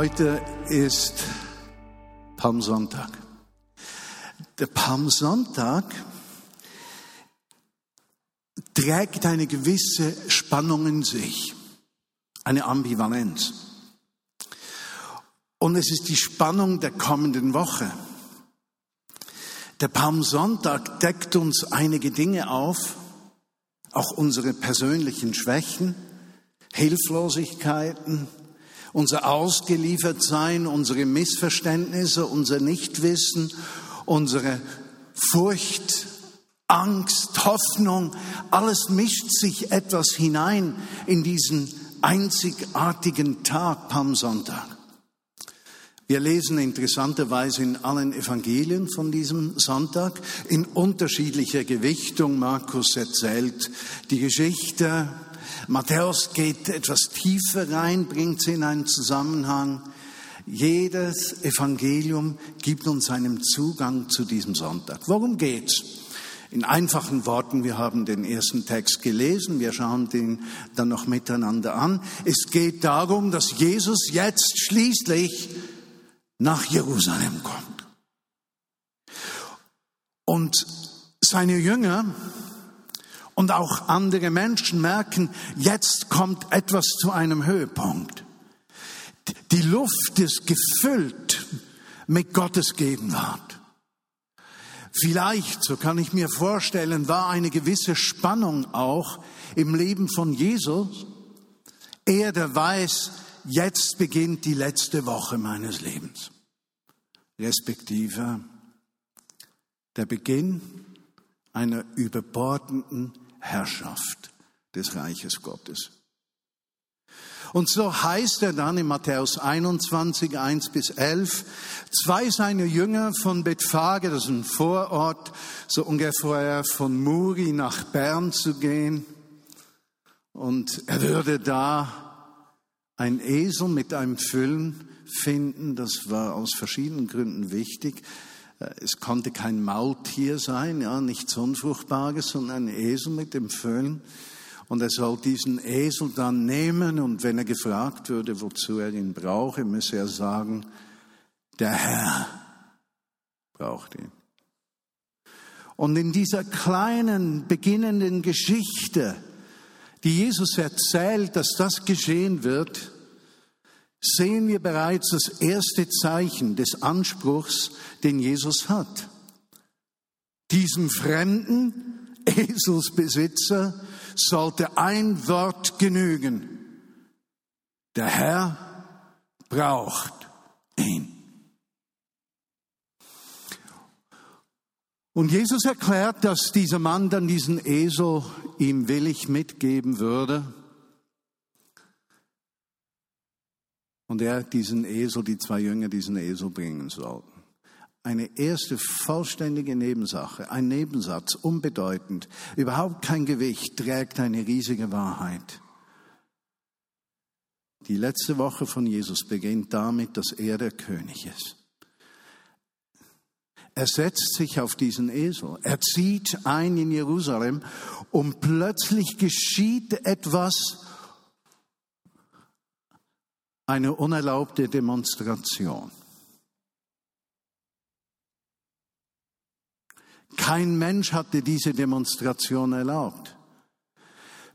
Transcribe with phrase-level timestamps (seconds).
[0.00, 1.24] Heute ist
[2.36, 3.10] Palmsonntag.
[4.60, 5.92] Der Palmsonntag
[8.74, 11.52] trägt eine gewisse Spannung in sich,
[12.44, 13.54] eine Ambivalenz.
[15.58, 17.90] Und es ist die Spannung der kommenden Woche.
[19.80, 22.94] Der Palmsonntag deckt uns einige Dinge auf,
[23.90, 25.96] auch unsere persönlichen Schwächen,
[26.72, 28.28] Hilflosigkeiten,
[28.92, 33.52] unser Ausgeliefertsein, unsere Missverständnisse, unser Nichtwissen,
[34.06, 34.60] unsere
[35.14, 36.06] Furcht,
[36.68, 38.14] Angst, Hoffnung,
[38.50, 41.72] alles mischt sich etwas hinein in diesen
[42.02, 44.78] einzigartigen Tag Palmsonntag.
[46.10, 52.38] Wir lesen interessanterweise in allen Evangelien von diesem Sonntag in unterschiedlicher Gewichtung.
[52.38, 53.70] Markus erzählt
[54.10, 55.08] die Geschichte,
[55.66, 59.82] Matthäus geht etwas tiefer rein, bringt sie in einen Zusammenhang.
[60.46, 65.00] Jedes Evangelium gibt uns einen Zugang zu diesem Sonntag.
[65.06, 65.82] Worum geht's?
[66.50, 71.74] In einfachen Worten, wir haben den ersten Text gelesen, wir schauen den dann noch miteinander
[71.74, 72.00] an.
[72.24, 75.50] Es geht darum, dass Jesus jetzt schließlich
[76.38, 77.86] nach Jerusalem kommt.
[80.24, 80.66] Und
[81.20, 82.14] seine Jünger
[83.38, 88.24] und auch andere Menschen merken, jetzt kommt etwas zu einem Höhepunkt.
[89.52, 91.46] Die Luft ist gefüllt
[92.08, 93.60] mit Gottes Gegenwart.
[94.90, 99.22] Vielleicht, so kann ich mir vorstellen, war eine gewisse Spannung auch
[99.54, 101.06] im Leben von Jesus.
[102.04, 103.12] Er, der weiß,
[103.44, 106.32] jetzt beginnt die letzte Woche meines Lebens.
[107.38, 108.40] Respektive
[109.94, 110.60] der Beginn
[111.52, 114.30] einer überbordenden Herrschaft
[114.74, 115.90] des Reiches Gottes.
[117.52, 121.44] Und so heißt er dann in Matthäus 21, 1 bis 11,
[121.90, 125.32] zwei seiner Jünger von Bethphage, das ist ein Vorort,
[125.66, 129.06] so ungefähr von Muri nach Bern zu gehen.
[130.32, 132.08] Und er würde da
[132.96, 135.74] ein Esel mit einem Füllen finden.
[135.74, 138.02] Das war aus verschiedenen Gründen wichtig.
[138.58, 144.02] Äh, es konnte kein Maultier sein, ja, nichts Unfruchtbares, sondern ein Esel mit dem Föhn.
[144.68, 149.14] Und er soll diesen Esel dann nehmen und wenn er gefragt würde, wozu er ihn
[149.14, 150.66] brauche, müsse er sagen,
[151.58, 152.26] der Herr
[153.54, 154.12] braucht ihn.
[155.76, 159.16] Und in dieser kleinen, beginnenden Geschichte,
[160.04, 162.92] die Jesus erzählt, dass das geschehen wird,
[164.00, 167.72] sehen wir bereits das erste Zeichen des Anspruchs,
[168.02, 169.08] den Jesus hat.
[170.50, 173.74] Diesem fremden Eselsbesitzer
[174.14, 176.58] sollte ein Wort genügen.
[177.96, 178.84] Der Herr
[179.48, 180.14] braucht
[180.76, 181.14] ihn.
[185.12, 188.22] Und Jesus erklärt, dass dieser Mann dann diesen Esel
[188.58, 190.44] ihm willig mitgeben würde.
[194.08, 197.28] Und er diesen Esel, die zwei Jünger diesen Esel bringen sollten.
[198.02, 205.60] Eine erste vollständige Nebensache, ein Nebensatz, unbedeutend, überhaupt kein Gewicht, trägt eine riesige Wahrheit.
[207.86, 211.56] Die letzte Woche von Jesus beginnt damit, dass er der König ist.
[213.74, 217.62] Er setzt sich auf diesen Esel, er zieht ein in Jerusalem
[218.10, 220.84] und plötzlich geschieht etwas,
[223.68, 225.90] eine unerlaubte Demonstration.
[230.36, 233.36] Kein Mensch hatte diese Demonstration erlaubt.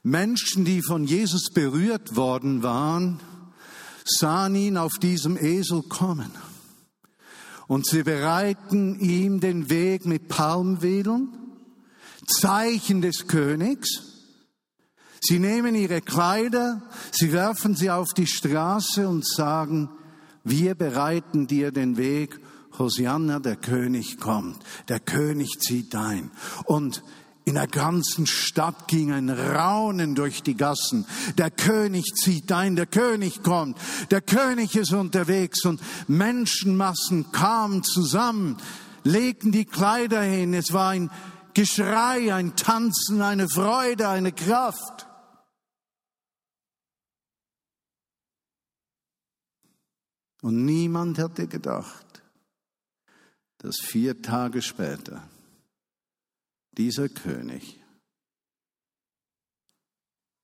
[0.01, 3.19] Menschen, die von Jesus berührt worden waren,
[4.03, 6.31] sahen ihn auf diesem Esel kommen.
[7.67, 11.29] Und sie bereiten ihm den Weg mit Palmwedeln,
[12.25, 14.12] Zeichen des Königs,
[15.25, 16.81] Sie nehmen ihre Kleider,
[17.11, 19.89] sie werfen sie auf die Straße und sagen,
[20.43, 22.41] wir bereiten dir den Weg,
[22.77, 26.29] Hosianna, der König kommt, der König zieht ein.
[26.65, 27.03] Und
[27.45, 31.05] in der ganzen Stadt ging ein Raunen durch die Gassen.
[31.37, 33.77] Der König zieht ein, der König kommt,
[34.11, 35.79] der König ist unterwegs und
[36.09, 38.57] Menschenmassen kamen zusammen,
[39.05, 40.53] legten die Kleider hin.
[40.53, 41.09] Es war ein
[41.53, 45.07] Geschrei, ein Tanzen, eine Freude, eine Kraft.
[50.43, 52.21] Und niemand hatte gedacht,
[53.59, 55.25] dass vier Tage später
[56.77, 57.79] dieser König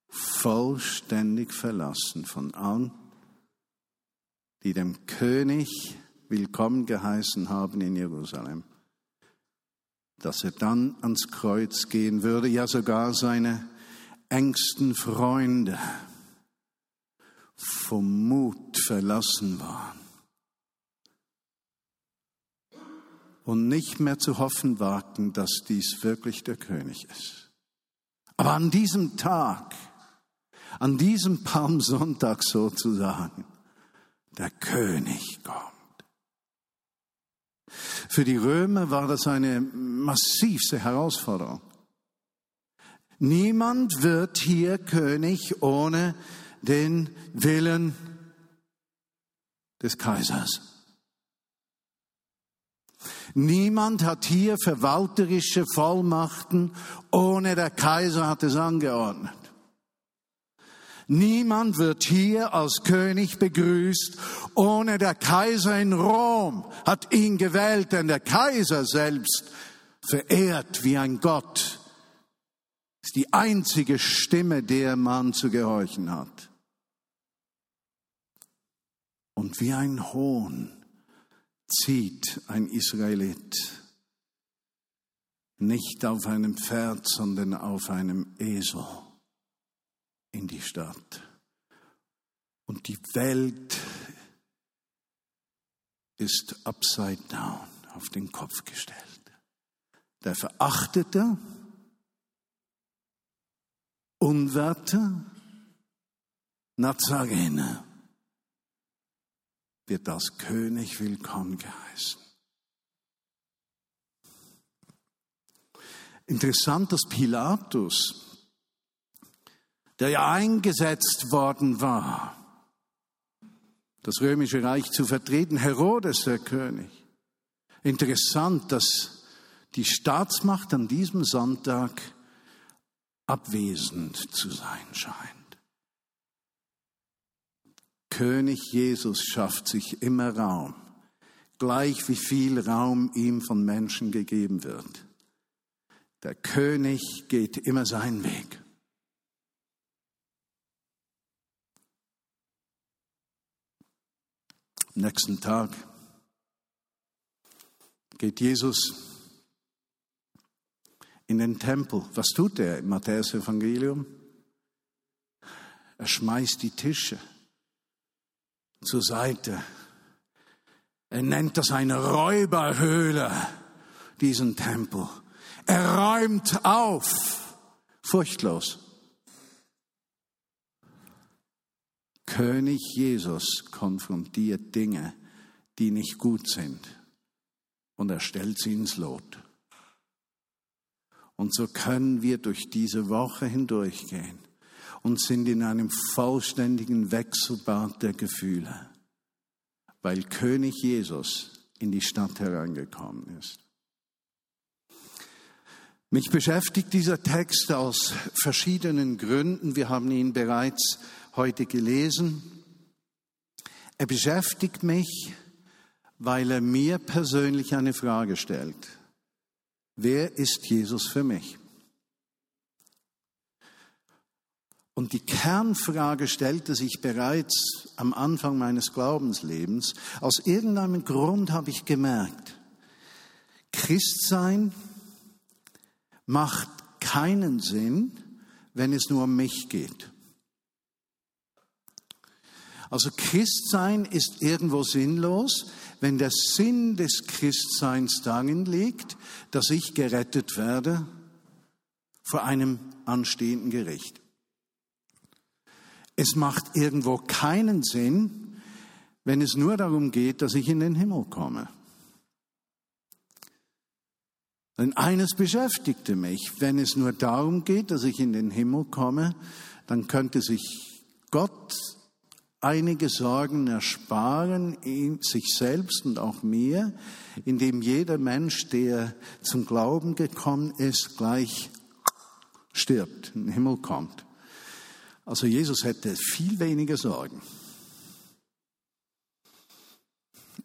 [0.08, 2.92] vollständig verlassen von allen,
[4.64, 5.98] die dem König
[6.30, 8.64] willkommen geheißen haben in Jerusalem,
[10.18, 13.68] dass er dann ans Kreuz gehen würde, ja sogar seine
[14.30, 15.78] engsten Freunde
[17.60, 20.00] vom Mut verlassen waren
[23.44, 27.52] und nicht mehr zu hoffen wagten, dass dies wirklich der König ist.
[28.38, 29.76] Aber an diesem Tag,
[30.80, 33.46] an diesem Palmsonntag sozusagen,
[34.38, 35.60] der König kommt.
[37.68, 41.62] Für die Römer war das eine massivste Herausforderung.
[43.18, 46.16] Niemand wird hier König ohne
[46.62, 47.96] den Willen
[49.82, 50.62] des Kaisers.
[53.34, 56.72] Niemand hat hier verwalterische Vollmachten,
[57.12, 59.34] ohne der Kaiser hat es angeordnet.
[61.08, 64.18] Niemand wird hier als König begrüßt,
[64.54, 69.46] ohne der Kaiser in Rom hat ihn gewählt, denn der Kaiser selbst
[70.08, 71.80] verehrt wie ein Gott,
[73.04, 76.49] ist die einzige Stimme, der man zu gehorchen hat.
[79.40, 80.84] Und wie ein Hohn
[81.66, 83.56] zieht ein Israelit
[85.60, 88.86] nicht auf einem Pferd, sondern auf einem Esel
[90.34, 91.24] in die Stadt.
[92.66, 93.80] Und die Welt
[96.18, 99.32] ist upside down, auf den Kopf gestellt.
[100.22, 101.38] Der verachtete,
[104.18, 105.24] unwerte
[106.76, 107.86] Nazarener
[109.90, 112.22] wird als König willkommen geheißen.
[116.28, 118.48] Interessant, dass Pilatus,
[120.00, 122.36] der ja eingesetzt worden war,
[124.04, 126.92] das römische Reich zu vertreten, Herodes der König.
[127.84, 129.24] Interessant, dass
[129.76, 132.02] die Staatsmacht an diesem Sonntag
[133.26, 135.39] abwesend zu sein scheint.
[138.10, 140.76] König Jesus schafft sich immer Raum,
[141.58, 145.06] gleich wie viel Raum ihm von Menschen gegeben wird.
[146.24, 148.62] Der König geht immer seinen Weg.
[154.96, 155.70] Am nächsten Tag
[158.18, 158.94] geht Jesus
[161.28, 162.04] in den Tempel.
[162.16, 164.06] Was tut er im Matthäus-Evangelium?
[165.98, 167.20] Er schmeißt die Tische
[168.82, 169.64] zur Seite.
[171.10, 173.32] Er nennt das eine Räuberhöhle,
[174.22, 175.08] diesen Tempel.
[175.66, 177.58] Er räumt auf,
[178.02, 178.80] furchtlos.
[182.26, 185.14] König Jesus konfrontiert Dinge,
[185.80, 186.80] die nicht gut sind,
[187.96, 189.40] und er stellt sie ins Lot.
[191.36, 194.49] Und so können wir durch diese Woche hindurchgehen
[195.02, 198.90] und sind in einem vollständigen Wechselbad der Gefühle,
[200.02, 203.60] weil König Jesus in die Stadt hereingekommen ist.
[206.12, 209.76] Mich beschäftigt dieser Text aus verschiedenen Gründen.
[209.76, 210.98] Wir haben ihn bereits
[211.36, 212.42] heute gelesen.
[214.00, 215.34] Er beschäftigt mich,
[216.18, 218.88] weil er mir persönlich eine Frage stellt.
[219.96, 221.59] Wer ist Jesus für mich?
[225.00, 229.94] Und die Kernfrage stellte sich bereits am Anfang meines Glaubenslebens.
[230.20, 232.60] Aus irgendeinem Grund habe ich gemerkt,
[233.72, 234.74] Christsein
[236.26, 236.68] macht
[237.00, 238.12] keinen Sinn,
[238.74, 240.12] wenn es nur um mich geht.
[242.90, 245.68] Also Christsein ist irgendwo sinnlos,
[246.02, 249.16] wenn der Sinn des Christseins darin liegt,
[249.52, 251.08] dass ich gerettet werde
[252.22, 254.19] vor einem anstehenden Gericht.
[256.22, 258.62] Es macht irgendwo keinen Sinn,
[259.24, 261.70] wenn es nur darum geht, dass ich in den Himmel komme.
[264.78, 269.34] Denn eines beschäftigte mich, wenn es nur darum geht, dass ich in den Himmel komme,
[269.88, 271.74] dann könnte sich Gott
[272.60, 274.76] einige Sorgen ersparen,
[275.22, 276.92] sich selbst und auch mir,
[277.46, 281.70] indem jeder Mensch, der zum Glauben gekommen ist, gleich
[282.74, 284.26] stirbt, in den Himmel kommt.
[285.30, 287.40] Also Jesus hätte viel weniger Sorgen.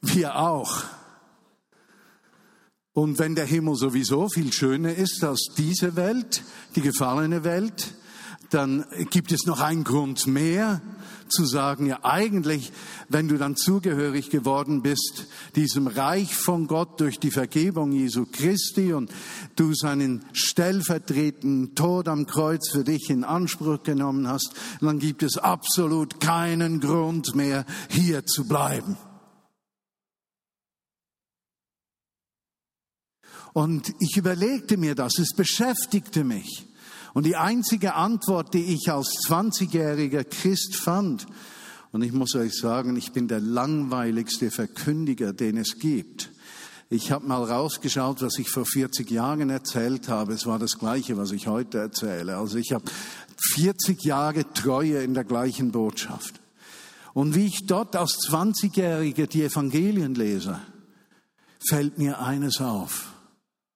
[0.00, 0.84] Wir auch.
[2.94, 6.42] Und wenn der Himmel sowieso viel schöner ist als diese Welt,
[6.76, 7.92] die gefallene Welt,
[8.54, 10.80] dann gibt es noch einen Grund mehr
[11.28, 12.72] zu sagen, ja eigentlich,
[13.08, 18.92] wenn du dann zugehörig geworden bist, diesem Reich von Gott durch die Vergebung Jesu Christi
[18.92, 19.10] und
[19.56, 25.36] du seinen stellvertretenden Tod am Kreuz für dich in Anspruch genommen hast, dann gibt es
[25.36, 28.96] absolut keinen Grund mehr, hier zu bleiben.
[33.52, 36.73] Und ich überlegte mir das, es beschäftigte mich.
[37.14, 41.26] Und die einzige Antwort, die ich als 20-jähriger Christ fand,
[41.92, 46.32] und ich muss euch sagen, ich bin der langweiligste Verkündiger, den es gibt.
[46.90, 50.32] Ich habe mal rausgeschaut, was ich vor 40 Jahren erzählt habe.
[50.32, 52.36] Es war das Gleiche, was ich heute erzähle.
[52.36, 52.84] Also ich habe
[53.54, 56.40] 40 Jahre Treue in der gleichen Botschaft.
[57.12, 60.58] Und wie ich dort als 20-Jähriger die Evangelien lese,
[61.68, 63.12] fällt mir eines auf.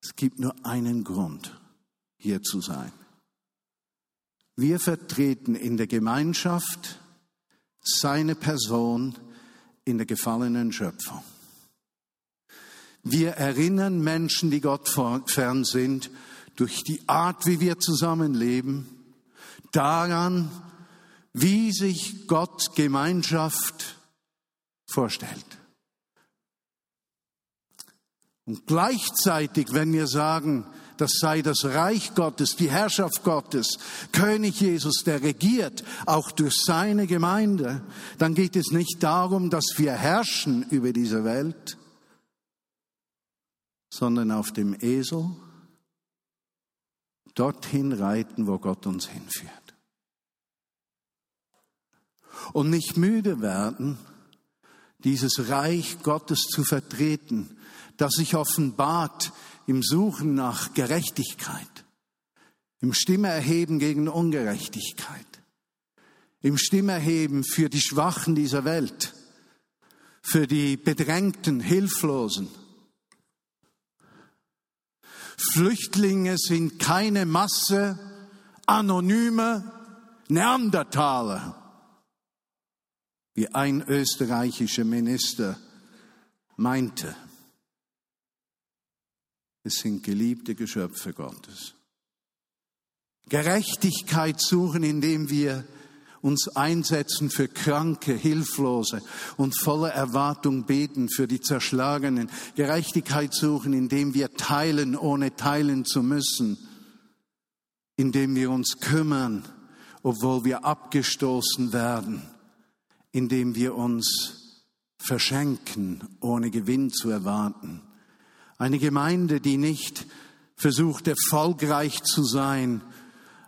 [0.02, 1.56] Es gibt nur einen Grund,
[2.16, 2.90] hier zu sein.
[4.60, 6.98] Wir vertreten in der Gemeinschaft
[7.80, 9.16] seine Person
[9.84, 11.22] in der gefallenen Schöpfung.
[13.04, 16.10] Wir erinnern Menschen, die Gott fern sind,
[16.56, 18.88] durch die Art, wie wir zusammenleben,
[19.70, 20.50] daran,
[21.32, 23.94] wie sich Gott Gemeinschaft
[24.86, 25.58] vorstellt.
[28.44, 30.66] Und gleichzeitig, wenn wir sagen,
[31.00, 33.78] das sei das Reich Gottes, die Herrschaft Gottes,
[34.12, 37.82] König Jesus, der regiert, auch durch seine Gemeinde,
[38.18, 41.78] dann geht es nicht darum, dass wir herrschen über diese Welt,
[43.90, 45.30] sondern auf dem Esel
[47.34, 49.52] dorthin reiten, wo Gott uns hinführt.
[52.52, 53.98] Und nicht müde werden,
[55.04, 57.56] dieses Reich Gottes zu vertreten,
[57.96, 59.32] das sich offenbart
[59.68, 61.84] im Suchen nach Gerechtigkeit,
[62.80, 65.26] im Stimmerheben gegen Ungerechtigkeit,
[66.40, 69.12] im Stimmerheben für die Schwachen dieser Welt,
[70.22, 72.48] für die Bedrängten, Hilflosen.
[75.36, 77.98] Flüchtlinge sind keine Masse,
[78.64, 79.70] anonyme
[80.28, 81.84] Neandertaler,
[83.34, 85.58] wie ein österreichischer Minister
[86.56, 87.14] meinte.
[89.68, 91.74] Es sind geliebte Geschöpfe Gottes.
[93.28, 95.62] Gerechtigkeit suchen, indem wir
[96.22, 99.02] uns einsetzen für Kranke, Hilflose
[99.36, 102.30] und voller Erwartung beten für die Zerschlagenen.
[102.54, 106.56] Gerechtigkeit suchen, indem wir teilen, ohne teilen zu müssen.
[107.96, 109.46] Indem wir uns kümmern,
[110.02, 112.22] obwohl wir abgestoßen werden.
[113.12, 114.64] Indem wir uns
[114.96, 117.82] verschenken, ohne Gewinn zu erwarten.
[118.58, 120.04] Eine Gemeinde, die nicht
[120.56, 122.82] versucht, erfolgreich zu sein.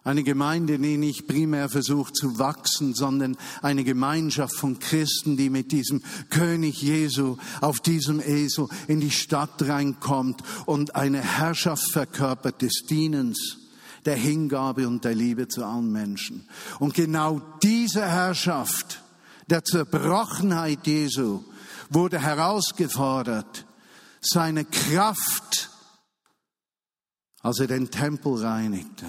[0.04, 5.72] Eine Gemeinde, die nicht primär versucht zu wachsen, sondern eine Gemeinschaft von Christen, die mit
[5.72, 12.84] diesem König Jesu auf diesem Esel in die Stadt reinkommt und eine Herrschaft verkörpert des
[12.88, 13.58] Dienens,
[14.06, 16.48] der Hingabe und der Liebe zu allen Menschen.
[16.78, 19.02] Und genau diese Herrschaft
[19.48, 21.42] der Zerbrochenheit Jesu
[21.90, 23.66] wurde herausgefordert
[24.20, 25.70] seine Kraft,
[27.40, 29.06] als er den Tempel reinigte,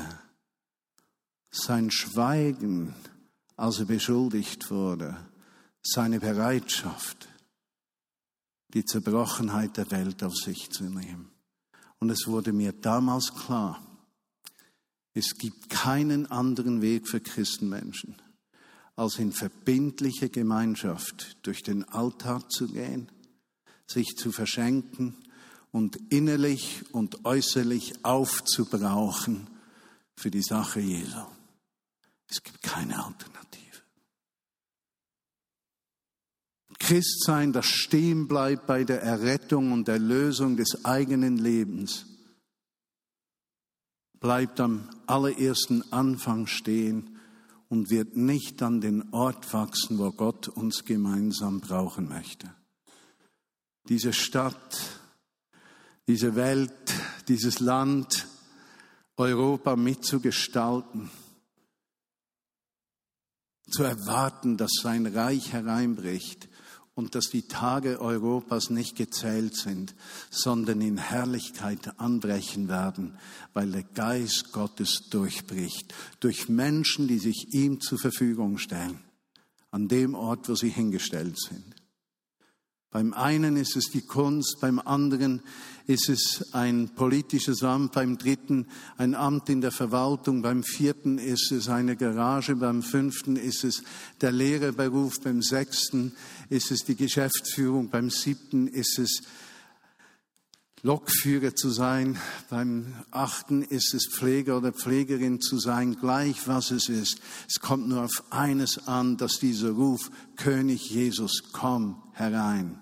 [1.51, 2.95] sein Schweigen,
[3.57, 5.17] als er beschuldigt wurde,
[5.83, 7.27] seine Bereitschaft,
[8.69, 11.29] die Zerbrochenheit der Welt auf sich zu nehmen.
[11.99, 13.85] Und es wurde mir damals klar,
[15.13, 18.15] es gibt keinen anderen Weg für Christenmenschen,
[18.95, 23.11] als in verbindliche Gemeinschaft durch den Alltag zu gehen
[23.91, 25.15] sich zu verschenken
[25.71, 29.47] und innerlich und äußerlich aufzubrauchen
[30.15, 31.25] für die Sache Jesu.
[32.29, 33.59] Es gibt keine Alternative.
[36.79, 42.05] Christsein, das stehen bleibt bei der Errettung und Erlösung des eigenen Lebens,
[44.19, 47.17] bleibt am allerersten Anfang stehen
[47.69, 52.49] und wird nicht an den Ort wachsen, wo Gott uns gemeinsam brauchen möchte
[53.87, 55.01] diese Stadt,
[56.07, 56.71] diese Welt,
[57.27, 58.27] dieses Land
[59.17, 61.09] Europa mitzugestalten,
[63.69, 66.49] zu erwarten, dass sein Reich hereinbricht
[66.93, 69.95] und dass die Tage Europas nicht gezählt sind,
[70.29, 73.17] sondern in Herrlichkeit anbrechen werden,
[73.53, 78.99] weil der Geist Gottes durchbricht, durch Menschen, die sich ihm zur Verfügung stellen,
[79.71, 81.80] an dem Ort, wo sie hingestellt sind.
[82.91, 85.41] Beim einen ist es die Kunst, beim anderen
[85.87, 88.67] ist es ein politisches Amt, beim dritten
[88.97, 93.83] ein Amt in der Verwaltung, beim vierten ist es eine Garage, beim fünften ist es
[94.19, 96.13] der Lehrerberuf, beim sechsten
[96.49, 99.21] ist es die Geschäftsführung, beim siebten ist es
[100.83, 102.17] Lokführer zu sein,
[102.49, 107.21] beim achten ist es Pfleger oder Pflegerin zu sein, gleich was es ist.
[107.47, 112.81] Es kommt nur auf eines an, dass dieser Ruf, König Jesus, komm herein,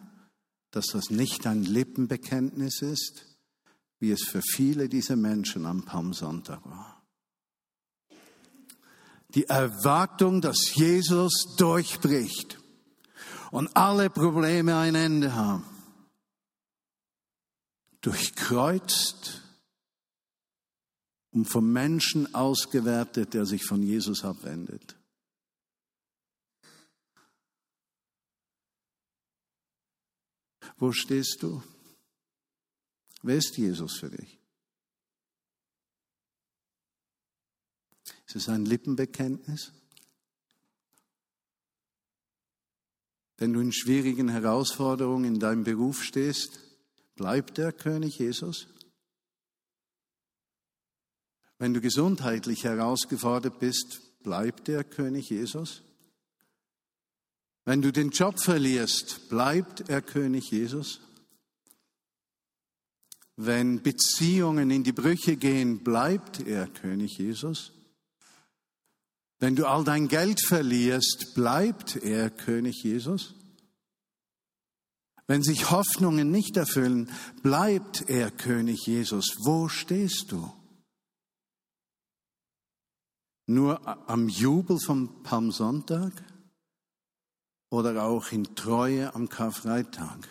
[0.71, 3.25] dass das nicht ein Lippenbekenntnis ist,
[3.99, 7.03] wie es für viele dieser Menschen am Palmsonntag war.
[9.35, 12.59] Die Erwartung, dass Jesus durchbricht
[13.51, 15.65] und alle Probleme ein Ende haben.
[18.01, 19.41] Durchkreuzt
[21.31, 24.95] und vom Menschen ausgewertet, der sich von Jesus abwendet.
[30.77, 31.61] Wo stehst du?
[33.21, 34.39] Wer ist Jesus für dich?
[38.25, 39.73] Ist es ein Lippenbekenntnis?
[43.37, 46.68] Wenn du in schwierigen Herausforderungen in deinem Beruf stehst,
[47.19, 48.67] bleibt der König Jesus?
[51.57, 55.81] Wenn du gesundheitlich herausgefordert bist, bleibt der König Jesus?
[57.65, 61.01] Wenn du den Job verlierst, bleibt er König Jesus?
[63.35, 67.73] Wenn Beziehungen in die Brüche gehen, bleibt er König Jesus?
[69.39, 73.35] Wenn du all dein Geld verlierst, bleibt er König Jesus?
[75.29, 77.07] Wenn sich Hoffnungen nicht erfüllen,
[77.43, 79.37] bleibt er König Jesus.
[79.45, 80.51] Wo stehst du?
[83.45, 86.13] Nur am Jubel vom Palmsonntag
[87.69, 90.27] oder auch in Treue am Karfreitag?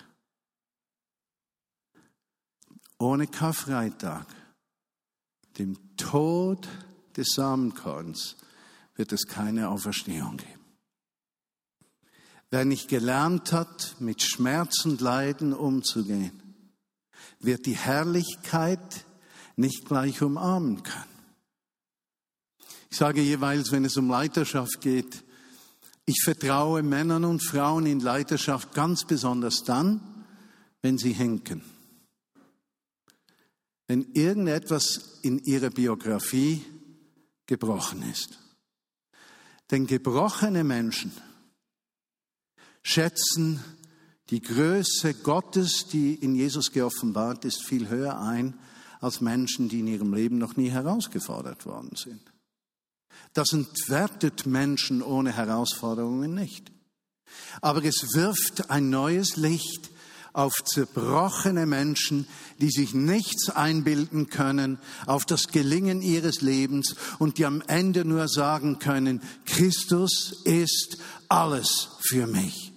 [2.98, 4.26] Ohne Karfreitag,
[5.58, 6.66] dem Tod
[7.16, 8.36] des Samenkorns,
[8.96, 10.57] wird es keine Auferstehung geben.
[12.50, 16.42] Wer nicht gelernt hat, mit Schmerz und Leiden umzugehen,
[17.40, 19.04] wird die Herrlichkeit
[19.56, 21.04] nicht gleich umarmen können.
[22.90, 25.24] Ich sage jeweils, wenn es um Leiterschaft geht,
[26.06, 30.24] ich vertraue Männern und Frauen in Leiterschaft ganz besonders dann,
[30.80, 31.62] wenn sie hinken.
[33.88, 36.64] Wenn irgendetwas in ihrer Biografie
[37.44, 38.38] gebrochen ist.
[39.70, 41.12] Denn gebrochene Menschen
[42.88, 43.62] schätzen
[44.30, 48.54] die Größe Gottes, die in Jesus geoffenbart ist, viel höher ein
[49.00, 52.20] als Menschen, die in ihrem Leben noch nie herausgefordert worden sind.
[53.32, 56.72] Das entwertet Menschen ohne Herausforderungen nicht.
[57.60, 59.90] Aber es wirft ein neues Licht
[60.32, 62.26] auf zerbrochene Menschen,
[62.58, 68.28] die sich nichts einbilden können, auf das Gelingen ihres Lebens und die am Ende nur
[68.28, 70.98] sagen können, Christus ist
[71.28, 72.67] alles für mich.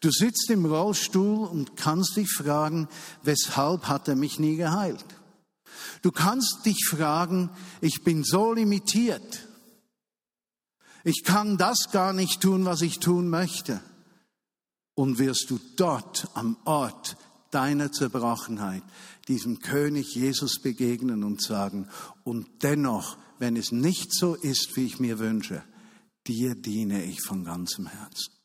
[0.00, 2.88] Du sitzt im Rollstuhl und kannst dich fragen,
[3.22, 5.04] weshalb hat er mich nie geheilt?
[6.02, 9.46] Du kannst dich fragen, ich bin so limitiert.
[11.04, 13.80] Ich kann das gar nicht tun, was ich tun möchte.
[14.94, 17.16] Und wirst du dort am Ort
[17.50, 18.82] deiner Zerbrochenheit
[19.28, 21.88] diesem König Jesus begegnen und sagen,
[22.24, 25.62] und dennoch, wenn es nicht so ist, wie ich mir wünsche,
[26.26, 28.37] dir diene ich von ganzem Herzen.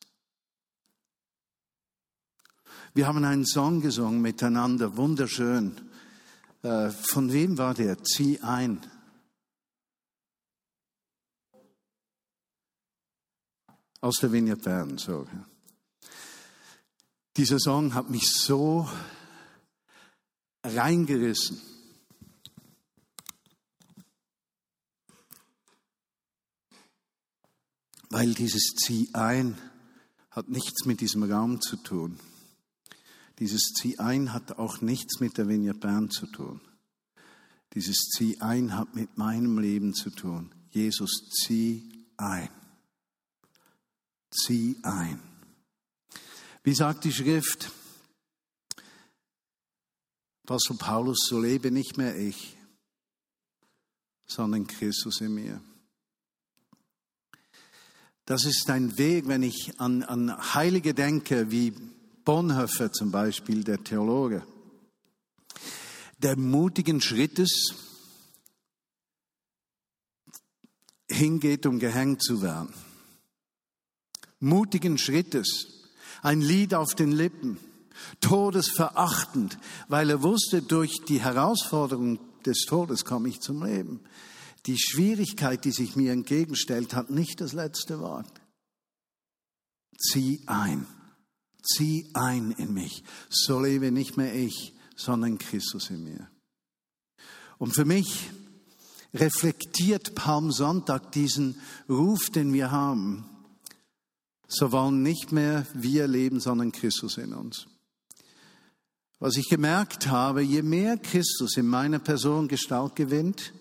[2.95, 5.81] Wir haben einen Song gesungen miteinander, wunderschön.
[6.61, 8.03] Äh, von wem war der?
[8.03, 8.85] Zieh ein.
[13.99, 15.27] Aus der Vineyard Bern, so.
[17.35, 18.87] Dieser Song hat mich so
[20.63, 21.59] reingerissen.
[28.09, 29.57] Weil dieses Zieh ein
[30.29, 32.19] hat nichts mit diesem Raum zu tun.
[33.43, 36.61] Dieses Zieh ein hat auch nichts mit der Vineyard Bern zu tun.
[37.73, 40.55] Dieses Zieh ein hat mit meinem Leben zu tun.
[40.69, 42.47] Jesus, zieh ein.
[44.31, 45.19] Zieh ein.
[46.63, 47.69] Wie sagt die Schrift?
[50.43, 52.55] Apostel Paulus, so lebe nicht mehr ich,
[54.25, 55.61] sondern Christus in mir.
[58.23, 61.73] Das ist ein Weg, wenn ich an, an Heilige denke, wie
[62.25, 64.43] Bonhoeffer zum Beispiel, der Theologe,
[66.19, 67.75] der mutigen Schrittes
[71.09, 72.73] hingeht, um gehängt zu werden.
[74.39, 75.67] Mutigen Schrittes,
[76.21, 77.57] ein Lied auf den Lippen,
[78.19, 79.57] todesverachtend,
[79.87, 84.01] weil er wusste, durch die Herausforderung des Todes komme ich zum Leben.
[84.65, 88.41] Die Schwierigkeit, die sich mir entgegenstellt, hat nicht das letzte Wort.
[89.97, 90.85] Zieh ein,
[91.63, 93.03] zieh ein in mich.
[93.29, 96.29] So lebe nicht mehr ich, sondern Christus in mir.
[97.57, 98.29] Und für mich
[99.13, 103.25] reflektiert Palmsonntag diesen Ruf, den wir haben.
[104.47, 107.67] So wollen nicht mehr wir leben, sondern Christus in uns.
[109.19, 113.53] Was ich gemerkt habe, je mehr Christus in meiner Person Gestalt gewinnt,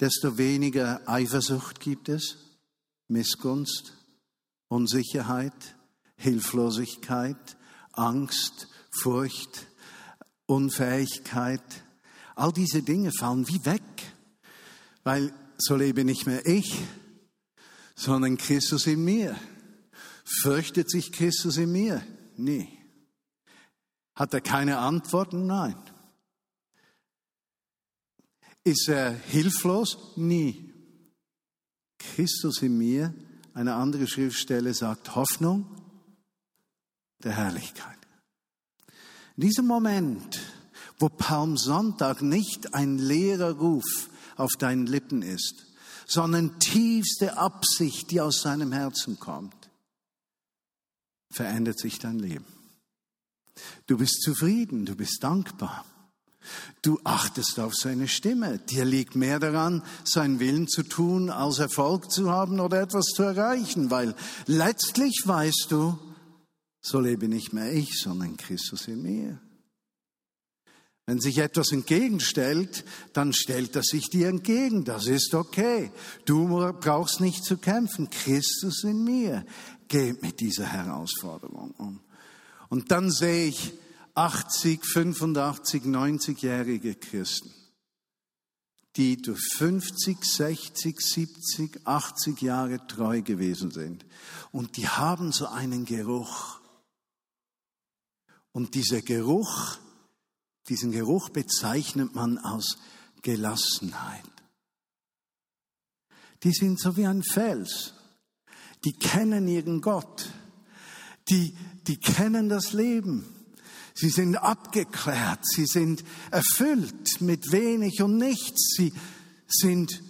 [0.00, 2.36] desto weniger Eifersucht gibt es,
[3.06, 3.92] Missgunst,
[4.68, 5.73] Unsicherheit,
[6.16, 7.56] Hilflosigkeit,
[7.92, 9.66] Angst, Furcht,
[10.46, 11.62] Unfähigkeit.
[12.34, 13.82] All diese Dinge fallen wie weg,
[15.02, 16.82] weil so lebe nicht mehr ich,
[17.94, 19.38] sondern Christus in mir.
[20.24, 22.02] Fürchtet sich Christus in mir?
[22.36, 22.68] Nee.
[24.14, 25.46] Hat er keine Antworten?
[25.46, 25.76] Nein.
[28.64, 30.16] Ist er hilflos?
[30.16, 30.72] Nie.
[31.98, 33.14] Christus in mir,
[33.52, 35.83] eine andere Schriftstelle sagt Hoffnung
[37.24, 37.98] der Herrlichkeit.
[39.36, 40.40] In diesem Moment,
[40.98, 45.66] wo Palmsonntag nicht ein leerer Ruf auf deinen Lippen ist,
[46.06, 49.70] sondern tiefste Absicht, die aus seinem Herzen kommt,
[51.30, 52.46] verändert sich dein Leben.
[53.86, 55.84] Du bist zufrieden, du bist dankbar.
[56.82, 58.58] Du achtest auf seine Stimme.
[58.58, 63.22] Dir liegt mehr daran, seinen Willen zu tun, als Erfolg zu haben oder etwas zu
[63.22, 64.14] erreichen, weil
[64.46, 65.98] letztlich weißt du,
[66.84, 69.40] so lebe nicht mehr ich, sondern Christus in mir.
[71.06, 74.84] Wenn sich etwas entgegenstellt, dann stellt er sich dir entgegen.
[74.84, 75.90] Das ist okay.
[76.26, 76.46] Du
[76.80, 78.10] brauchst nicht zu kämpfen.
[78.10, 79.46] Christus in mir
[79.88, 82.00] geht mit dieser Herausforderung um.
[82.68, 83.72] Und dann sehe ich
[84.14, 87.52] 80, 85, 90-jährige Christen,
[88.96, 94.04] die durch 50, 60, 70, 80 Jahre treu gewesen sind.
[94.52, 96.60] Und die haben so einen Geruch.
[98.54, 99.78] Und dieser Geruch,
[100.68, 102.78] diesen Geruch bezeichnet man als
[103.20, 104.22] Gelassenheit.
[106.44, 107.94] Die sind so wie ein Fels.
[108.84, 110.30] Die kennen ihren Gott.
[111.28, 111.56] Die,
[111.88, 113.26] die kennen das Leben.
[113.92, 115.40] Sie sind abgeklärt.
[115.42, 118.76] Sie sind erfüllt mit wenig und nichts.
[118.76, 118.92] Sie
[119.48, 120.00] sind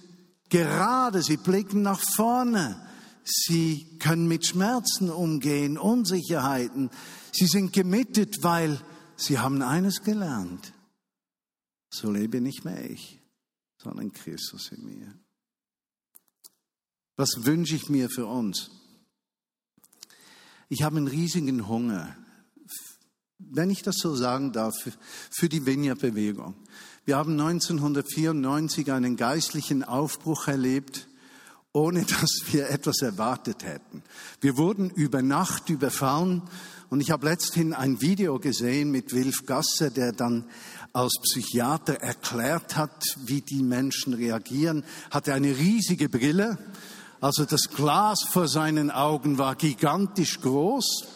[0.51, 1.23] gerade.
[1.23, 2.77] Sie blicken nach vorne.
[3.25, 6.91] Sie können mit Schmerzen umgehen, Unsicherheiten.
[7.35, 8.81] Sie sind gemittet, weil
[9.17, 10.73] sie haben eines gelernt.
[11.91, 13.21] So lebe nicht mehr ich,
[13.77, 15.19] sondern Christus in mir.
[17.17, 18.71] Was wünsche ich mir für uns?
[20.69, 22.17] Ich habe einen riesigen Hunger,
[23.39, 24.75] wenn ich das so sagen darf,
[25.31, 26.55] für die Vineyard-Bewegung.
[27.05, 31.09] Wir haben 1994 einen geistlichen Aufbruch erlebt,
[31.73, 34.05] ohne dass wir etwas erwartet hätten.
[34.41, 36.43] Wir wurden über Nacht überfallen
[36.95, 40.45] und ich habe letzthin ein Video gesehen mit Wilf Gasser, der dann
[40.93, 46.57] als Psychiater erklärt hat, wie die Menschen reagieren, hatte eine riesige Brille
[47.25, 51.07] also das Glas vor seinen Augen war gigantisch groß.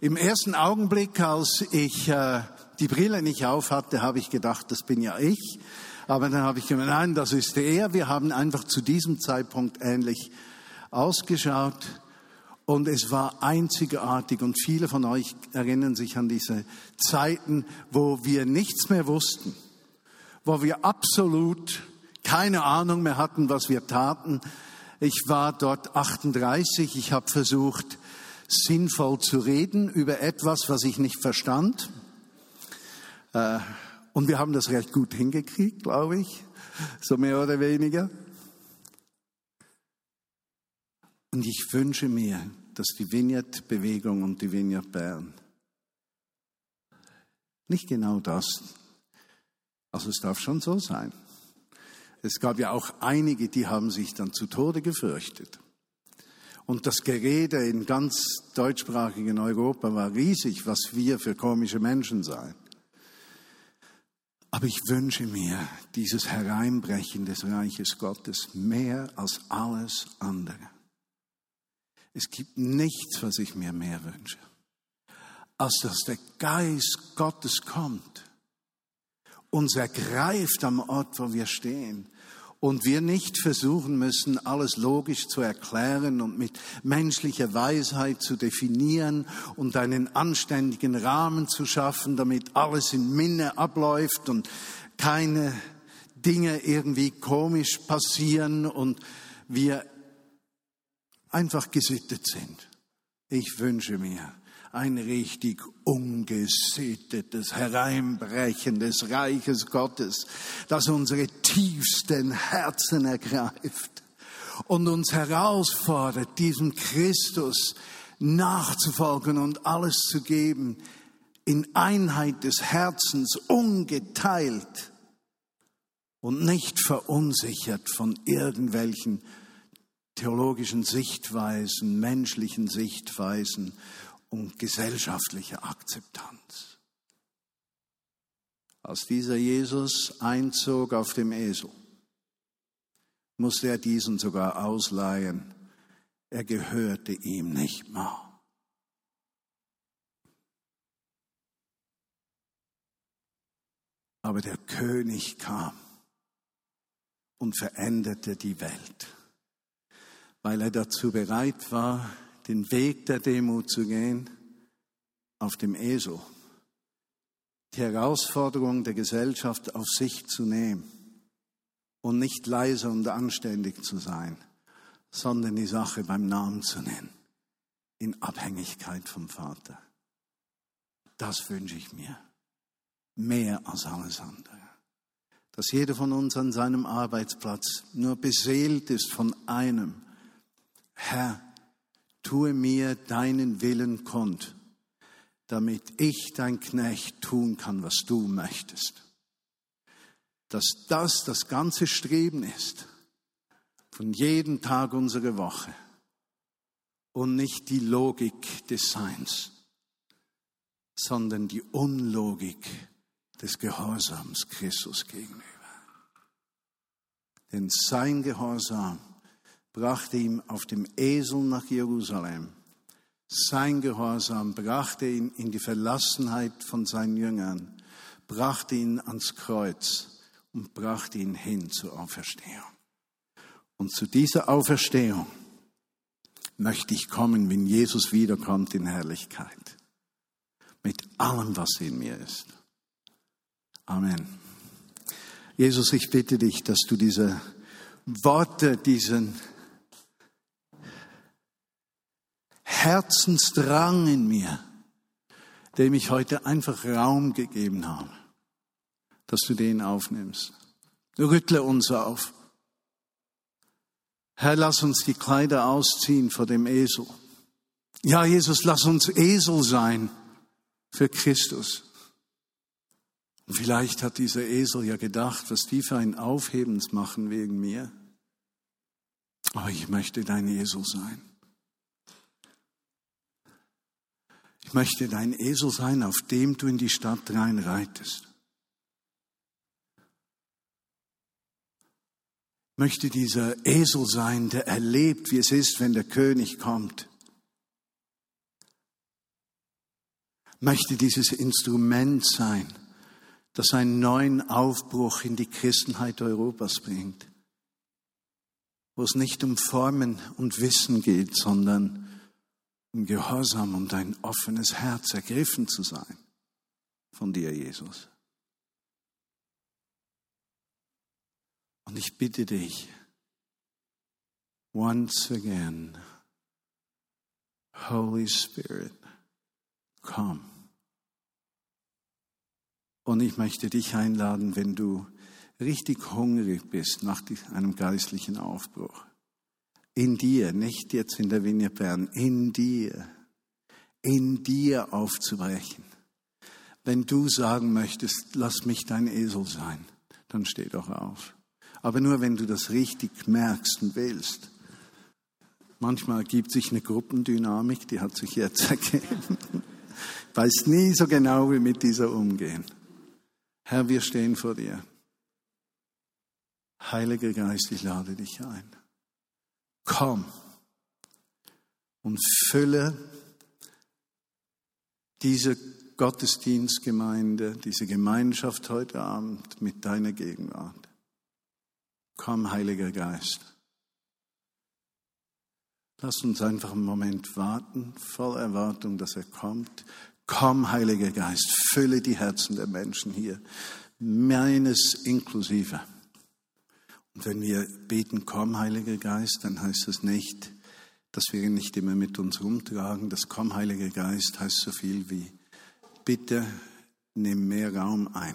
[0.00, 2.42] Im ersten Augenblick, als ich äh,
[2.78, 5.58] die Brille nicht auf hatte, habe ich gedacht, das bin ja ich.
[6.06, 7.92] Aber dann habe ich gemeint, nein, das ist er.
[7.92, 10.30] Wir haben einfach zu diesem Zeitpunkt ähnlich
[10.92, 12.03] ausgeschaut.
[12.66, 14.40] Und es war einzigartig.
[14.40, 16.64] Und viele von euch erinnern sich an diese
[16.96, 19.54] Zeiten, wo wir nichts mehr wussten,
[20.44, 21.82] wo wir absolut
[22.22, 24.40] keine Ahnung mehr hatten, was wir taten.
[24.98, 27.98] Ich war dort 38, ich habe versucht,
[28.48, 31.90] sinnvoll zu reden über etwas, was ich nicht verstand.
[33.32, 33.58] Äh,
[34.14, 36.44] und wir haben das recht gut hingekriegt, glaube ich,
[37.00, 38.08] so mehr oder weniger.
[41.34, 45.34] Und ich wünsche mir, dass die Vineyard-Bewegung und die Vineyard Bern
[47.66, 48.46] nicht genau das,
[49.90, 51.12] also es darf schon so sein,
[52.22, 55.58] es gab ja auch einige, die haben sich dann zu Tode gefürchtet.
[56.66, 58.22] Und das Gerede in ganz
[58.54, 62.54] deutschsprachigen Europa war riesig, was wir für komische Menschen seien.
[64.52, 65.58] Aber ich wünsche mir
[65.96, 70.73] dieses Hereinbrechen des Reiches Gottes mehr als alles andere.
[72.14, 74.38] Es gibt nichts, was ich mir mehr wünsche,
[75.58, 78.24] als dass der Geist Gottes kommt,
[79.50, 82.06] uns ergreift am Ort, wo wir stehen.
[82.60, 89.26] Und wir nicht versuchen müssen, alles logisch zu erklären und mit menschlicher Weisheit zu definieren
[89.56, 94.48] und einen anständigen Rahmen zu schaffen, damit alles in Minne abläuft und
[94.96, 95.52] keine
[96.16, 98.98] Dinge irgendwie komisch passieren und
[99.46, 99.84] wir
[101.34, 102.68] einfach gesittet sind.
[103.28, 104.32] Ich wünsche mir,
[104.72, 110.26] ein richtig ungesittetes Hereinbrechen des Reiches Gottes,
[110.68, 114.02] das unsere tiefsten Herzen ergreift
[114.66, 117.74] und uns herausfordert, diesem Christus
[118.18, 120.76] nachzufolgen und alles zu geben,
[121.44, 124.92] in Einheit des Herzens, ungeteilt
[126.20, 129.22] und nicht verunsichert von irgendwelchen
[130.14, 133.72] theologischen Sichtweisen, menschlichen Sichtweisen
[134.28, 136.78] und gesellschaftliche Akzeptanz.
[138.82, 141.70] Als dieser Jesus einzog auf dem Esel,
[143.38, 145.54] musste er diesen sogar ausleihen.
[146.30, 148.20] Er gehörte ihm nicht mehr.
[154.22, 155.78] Aber der König kam
[157.38, 159.13] und veränderte die Welt,
[160.44, 162.08] weil er dazu bereit war,
[162.48, 164.28] den Weg der Demut zu gehen
[165.38, 166.20] auf dem Esel,
[167.72, 170.84] die Herausforderung der Gesellschaft auf sich zu nehmen
[172.02, 174.36] und nicht leise und anständig zu sein,
[175.10, 177.08] sondern die Sache beim Namen zu nennen,
[177.98, 179.78] in Abhängigkeit vom Vater.
[181.16, 182.18] Das wünsche ich mir,
[183.14, 184.60] mehr als alles andere.
[185.52, 190.04] Dass jeder von uns an seinem Arbeitsplatz nur beseelt ist von einem,
[190.94, 191.40] Herr,
[192.22, 194.54] tue mir deinen Willen kund,
[195.46, 199.02] damit ich, dein Knecht, tun kann, was du möchtest.
[200.48, 202.88] Dass das das ganze Streben ist
[203.90, 205.74] von jedem Tag unserer Woche
[207.12, 209.52] und nicht die Logik des Seins,
[210.96, 212.68] sondern die Unlogik
[213.40, 215.44] des Gehorsams Christus gegenüber.
[217.52, 218.98] Denn sein Gehorsam
[219.74, 222.48] brachte ihn auf dem Esel nach Jerusalem.
[223.28, 227.82] Sein Gehorsam brachte ihn in die Verlassenheit von seinen Jüngern,
[228.28, 230.20] brachte ihn ans Kreuz
[230.52, 232.62] und brachte ihn hin zur Auferstehung.
[233.76, 235.26] Und zu dieser Auferstehung
[236.56, 239.76] möchte ich kommen, wenn Jesus wiederkommt in Herrlichkeit.
[240.84, 242.46] Mit allem, was in mir ist.
[243.86, 244.28] Amen.
[245.56, 247.40] Jesus, ich bitte dich, dass du diese
[248.06, 249.34] Worte, diesen
[252.84, 254.62] Herzensdrang in mir,
[255.78, 258.10] dem ich heute einfach Raum gegeben habe,
[259.26, 260.52] dass du den aufnimmst.
[261.18, 262.34] Rüttle uns auf.
[264.34, 267.06] Herr, lass uns die Kleider ausziehen vor dem Esel.
[268.02, 270.10] Ja, Jesus, lass uns Esel sein
[270.90, 271.84] für Christus.
[273.46, 277.90] Und vielleicht hat dieser Esel ja gedacht, was die für ein Aufhebens machen wegen mir.
[279.54, 281.33] Aber ich möchte dein Esel sein.
[284.64, 288.28] Ich möchte dein Esel sein, auf dem du in die Stadt rein reitest.
[292.72, 297.08] Ich möchte dieser Esel sein, der erlebt, wie es ist, wenn der König kommt.
[300.56, 302.66] Ich möchte dieses Instrument sein,
[303.52, 307.28] das einen neuen Aufbruch in die Christenheit Europas bringt,
[308.96, 312.03] wo es nicht um Formen und Wissen geht, sondern
[312.94, 316.16] Gehorsam und ein offenes Herz ergriffen zu sein
[317.12, 318.08] von dir, Jesus.
[321.84, 322.88] Und ich bitte dich,
[324.72, 325.98] once again,
[327.90, 328.96] Holy Spirit,
[330.00, 330.48] komm.
[333.02, 335.06] Und ich möchte dich einladen, wenn du
[335.60, 339.04] richtig hungrig bist nach einem geistlichen Aufbruch
[339.94, 343.08] in dir, nicht jetzt in der Vinie Bern, in dir,
[344.02, 345.84] in dir aufzubrechen.
[346.84, 349.84] Wenn du sagen möchtest, lass mich dein Esel sein,
[350.28, 351.34] dann steh doch auf.
[351.82, 354.50] Aber nur wenn du das richtig merkst und willst.
[355.78, 359.38] Manchmal ergibt sich eine Gruppendynamik, die hat sich jetzt ergeben.
[360.34, 362.64] Weiß nie so genau, wie mit dieser umgehen.
[363.64, 364.84] Herr, wir stehen vor dir.
[366.80, 368.64] Heiliger Geist, ich lade dich ein.
[369.84, 370.24] Komm
[372.02, 372.18] und
[372.48, 372.96] fülle
[375.22, 375.56] diese
[375.96, 380.88] Gottesdienstgemeinde, diese Gemeinschaft heute Abend mit deiner Gegenwart.
[382.16, 383.40] Komm, Heiliger Geist.
[386.00, 389.84] Lass uns einfach einen Moment warten, voll Erwartung, dass er kommt.
[390.26, 393.40] Komm, Heiliger Geist, fülle die Herzen der Menschen hier,
[393.98, 395.80] meines inklusive.
[397.14, 400.50] Und wenn wir beten, komm, Heiliger Geist, dann heißt das nicht,
[401.12, 403.08] dass wir ihn nicht immer mit uns rumtragen.
[403.08, 405.30] Das Komm, Heiliger Geist heißt so viel wie,
[406.04, 406.44] bitte
[407.14, 408.34] nimm mehr Raum ein.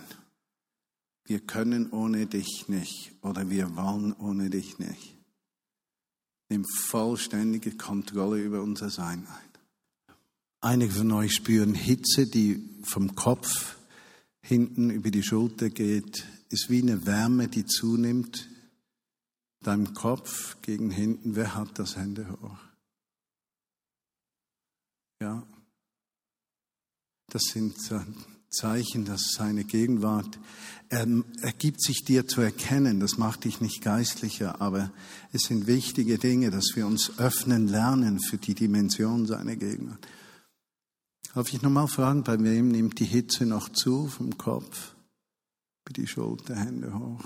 [1.25, 5.15] Wir können ohne dich nicht oder wir wollen ohne dich nicht.
[6.49, 10.15] Nimm vollständige Kontrolle über unser Sein ein.
[10.61, 13.75] Einige von euch spüren Hitze, die vom Kopf
[14.41, 18.49] hinten über die Schulter geht, ist wie eine Wärme, die zunimmt.
[19.61, 22.57] Deinem Kopf gegen hinten, wer hat das Hände hoch?
[25.21, 25.43] Ja,
[27.27, 27.75] das sind
[28.49, 30.39] Zeichen, dass seine Gegenwart,
[30.89, 31.05] er,
[31.41, 34.91] er gibt sich dir zu erkennen, das macht dich nicht geistlicher, aber
[35.33, 40.07] es sind wichtige Dinge, dass wir uns öffnen lernen für die Dimension seiner Gegenwart.
[41.35, 44.95] Darf ich nochmal fragen, bei wem nimmt die Hitze noch zu vom Kopf,
[45.85, 47.23] für die Schulter, Hände hoch?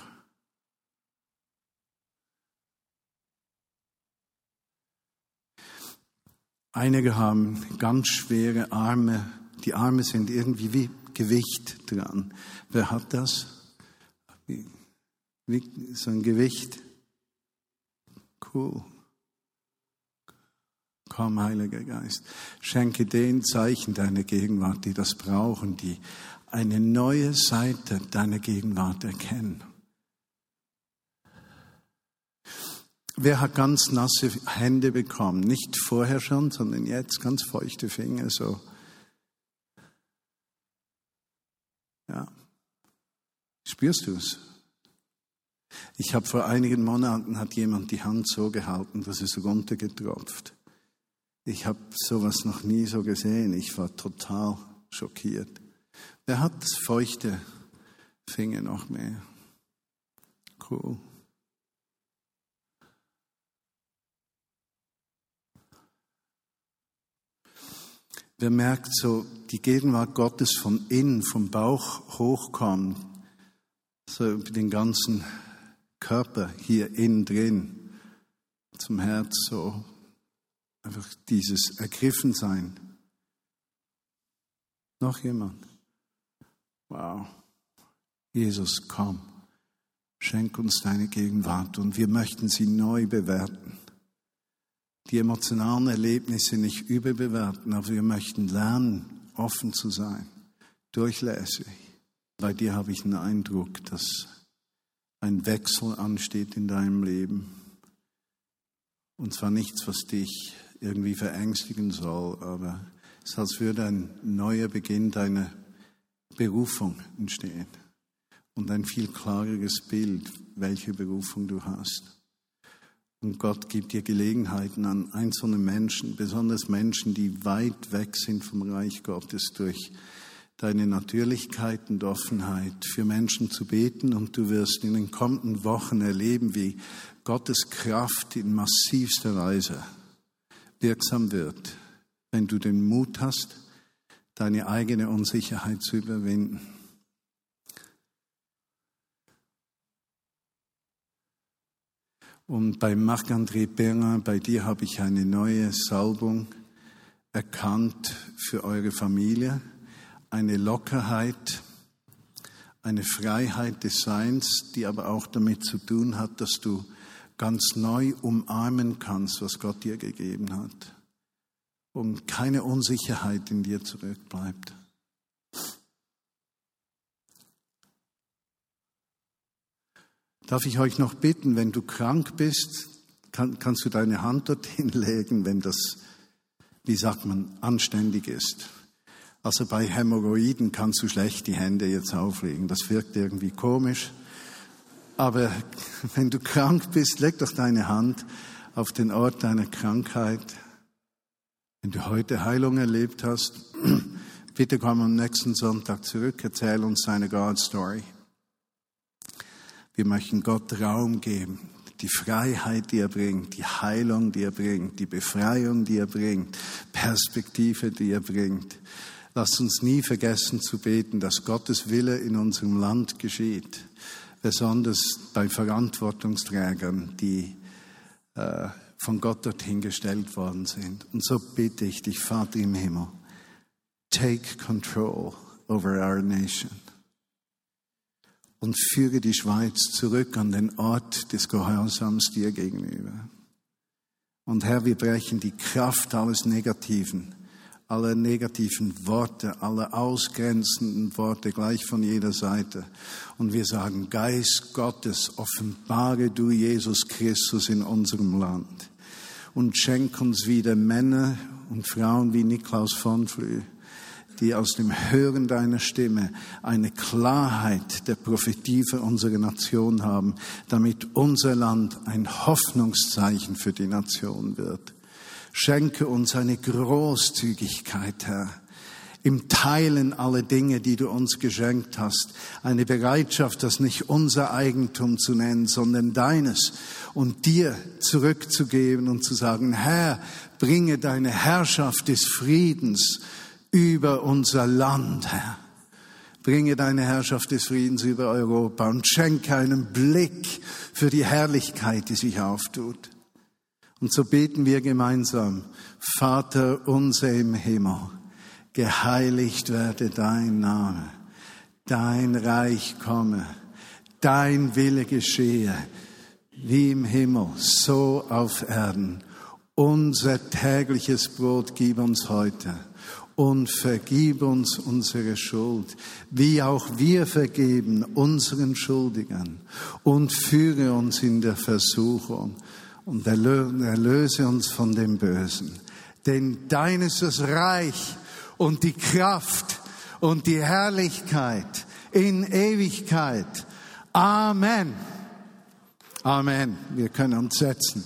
[6.75, 9.31] Einige haben ganz schwere Arme,
[9.63, 12.33] die Arme sind irgendwie wie Gewicht dran.
[12.69, 13.75] Wer hat das?
[14.47, 14.65] Wie,
[15.45, 16.81] wie so ein Gewicht.
[18.53, 18.83] Cool.
[21.09, 22.23] Komm, Heiliger Geist,
[22.59, 25.99] schenke den Zeichen deiner Gegenwart, die das brauchen, die
[26.47, 29.63] eine neue Seite deiner Gegenwart erkennen.
[33.15, 35.39] Wer hat ganz nasse Hände bekommen?
[35.39, 38.59] Nicht vorher schon, sondern jetzt ganz feuchte Finger, so.
[42.07, 42.27] Ja.
[43.65, 44.39] Spürst du es?
[45.97, 50.53] Ich habe vor einigen Monaten hat jemand die Hand so gehalten, dass es runtergetropft.
[51.45, 53.53] Ich habe sowas noch nie so gesehen.
[53.53, 54.57] Ich war total
[54.89, 55.61] schockiert.
[56.25, 57.39] Wer hat das feuchte
[58.27, 59.21] Finger noch mehr?
[60.69, 60.97] Cool.
[68.43, 72.97] Wer merkt so, die Gegenwart Gottes von innen, vom Bauch hochkommt,
[74.09, 75.23] so über den ganzen
[76.01, 78.01] Körper hier innen drin,
[78.77, 79.85] zum Herz so,
[80.81, 82.77] einfach dieses Ergriffensein.
[84.99, 85.65] Noch jemand?
[86.89, 87.25] Wow.
[88.33, 89.21] Jesus, komm,
[90.19, 93.79] schenk uns deine Gegenwart und wir möchten sie neu bewerten
[95.09, 100.27] die emotionalen Erlebnisse nicht überbewerten, aber wir möchten lernen, offen zu sein,
[100.91, 101.67] durchlässig.
[102.37, 104.27] Bei dir habe ich den Eindruck, dass
[105.19, 107.49] ein Wechsel ansteht in deinem Leben.
[109.17, 112.81] Und zwar nichts, was dich irgendwie verängstigen soll, aber
[113.23, 115.53] es ist, als würde ein neuer Beginn deiner
[116.35, 117.67] Berufung entstehen
[118.55, 122.19] und ein viel klareres Bild, welche Berufung du hast.
[123.23, 128.69] Und Gott gibt dir Gelegenheiten an einzelne Menschen, besonders Menschen, die weit weg sind vom
[128.69, 129.93] Reich Gottes, durch
[130.57, 134.13] deine Natürlichkeit und Offenheit für Menschen zu beten.
[134.13, 136.75] Und du wirst in den kommenden Wochen erleben, wie
[137.23, 139.81] Gottes Kraft in massivster Weise
[140.81, 141.77] wirksam wird,
[142.31, 143.55] wenn du den Mut hast,
[144.35, 146.59] deine eigene Unsicherheit zu überwinden.
[152.53, 156.45] Und bei Marc-André Perrin, bei dir habe ich eine neue Salbung
[157.31, 159.59] erkannt für eure Familie.
[160.29, 161.63] Eine Lockerheit,
[162.83, 166.85] eine Freiheit des Seins, die aber auch damit zu tun hat, dass du
[167.39, 170.93] ganz neu umarmen kannst, was Gott dir gegeben hat.
[171.91, 174.75] Und keine Unsicherheit in dir zurückbleibt.
[180.53, 182.87] Darf ich euch noch bitten, wenn du krank bist,
[183.31, 185.97] kann, kannst du deine Hand dorthin legen, wenn das,
[186.83, 188.69] wie sagt man, anständig ist.
[189.41, 192.67] Also bei Hämorrhoiden kannst du schlecht die Hände jetzt auflegen.
[192.67, 194.11] Das wirkt irgendwie komisch.
[195.17, 195.51] Aber
[196.13, 198.23] wenn du krank bist, leg doch deine Hand
[198.75, 200.53] auf den Ort deiner Krankheit.
[201.81, 203.73] Wenn du heute Heilung erlebt hast,
[204.53, 208.03] bitte komm am nächsten Sonntag zurück, erzähl uns deine God Story.
[209.95, 211.59] Wir möchten Gott Raum geben,
[212.01, 216.57] die Freiheit, die er bringt, die Heilung, die er bringt, die Befreiung, die er bringt,
[216.91, 218.79] Perspektive, die er bringt.
[219.35, 223.85] Lasst uns nie vergessen zu beten, dass Gottes Wille in unserem Land geschieht,
[224.41, 227.55] besonders bei Verantwortungsträgern, die
[228.33, 231.05] äh, von Gott dorthin gestellt worden sind.
[231.13, 233.09] Und so bitte ich dich, Vater im Himmel,
[234.09, 235.33] take control
[235.67, 236.71] over our nation
[238.63, 243.11] und führe die Schweiz zurück an den Ort des Gehorsams dir gegenüber.
[244.45, 247.35] Und Herr, wir brechen die Kraft alles Negativen,
[247.89, 252.85] aller negativen Worte, aller ausgrenzenden Worte gleich von jeder Seite.
[253.37, 258.89] Und wir sagen, Geist Gottes, offenbare du Jesus Christus in unserem Land
[259.53, 261.37] und schenk uns wieder Männer
[261.69, 263.61] und Frauen wie Niklaus von Flüh,
[264.43, 266.29] die aus dem Hören deiner Stimme
[266.61, 270.35] eine Klarheit der Prophetie für unsere Nation haben,
[270.67, 274.93] damit unser Land ein Hoffnungszeichen für die Nation wird.
[275.53, 278.49] Schenke uns eine Großzügigkeit, Herr,
[279.23, 282.33] im Teilen aller Dinge, die du uns geschenkt hast.
[282.63, 286.73] Eine Bereitschaft, das nicht unser Eigentum zu nennen, sondern deines
[287.13, 290.19] und dir zurückzugeben und zu sagen, Herr,
[290.59, 293.21] bringe deine Herrschaft des Friedens
[293.73, 295.57] über unser Land, Herr.
[296.43, 300.61] Bringe deine Herrschaft des Friedens über Europa und schenke einen Blick
[300.93, 303.09] für die Herrlichkeit, die sich auftut.
[303.99, 305.63] Und so beten wir gemeinsam,
[306.17, 307.97] Vater unser im Himmel,
[308.73, 311.09] geheiligt werde dein Name,
[311.85, 313.47] dein Reich komme,
[314.21, 315.75] dein Wille geschehe,
[316.51, 319.23] wie im Himmel, so auf Erden.
[319.73, 322.75] Unser tägliches Brot gib uns heute
[323.35, 325.95] und vergib uns unsere Schuld,
[326.29, 329.59] wie auch wir vergeben unseren Schuldigern
[330.03, 332.55] und führe uns in der Versuchung
[333.05, 335.71] und erlöse uns von dem Bösen.
[336.25, 338.15] Denn dein ist das Reich
[338.57, 339.81] und die Kraft
[340.19, 343.65] und die Herrlichkeit in Ewigkeit.
[344.13, 344.93] Amen.
[346.21, 346.77] Amen.
[346.95, 348.05] Wir können uns setzen.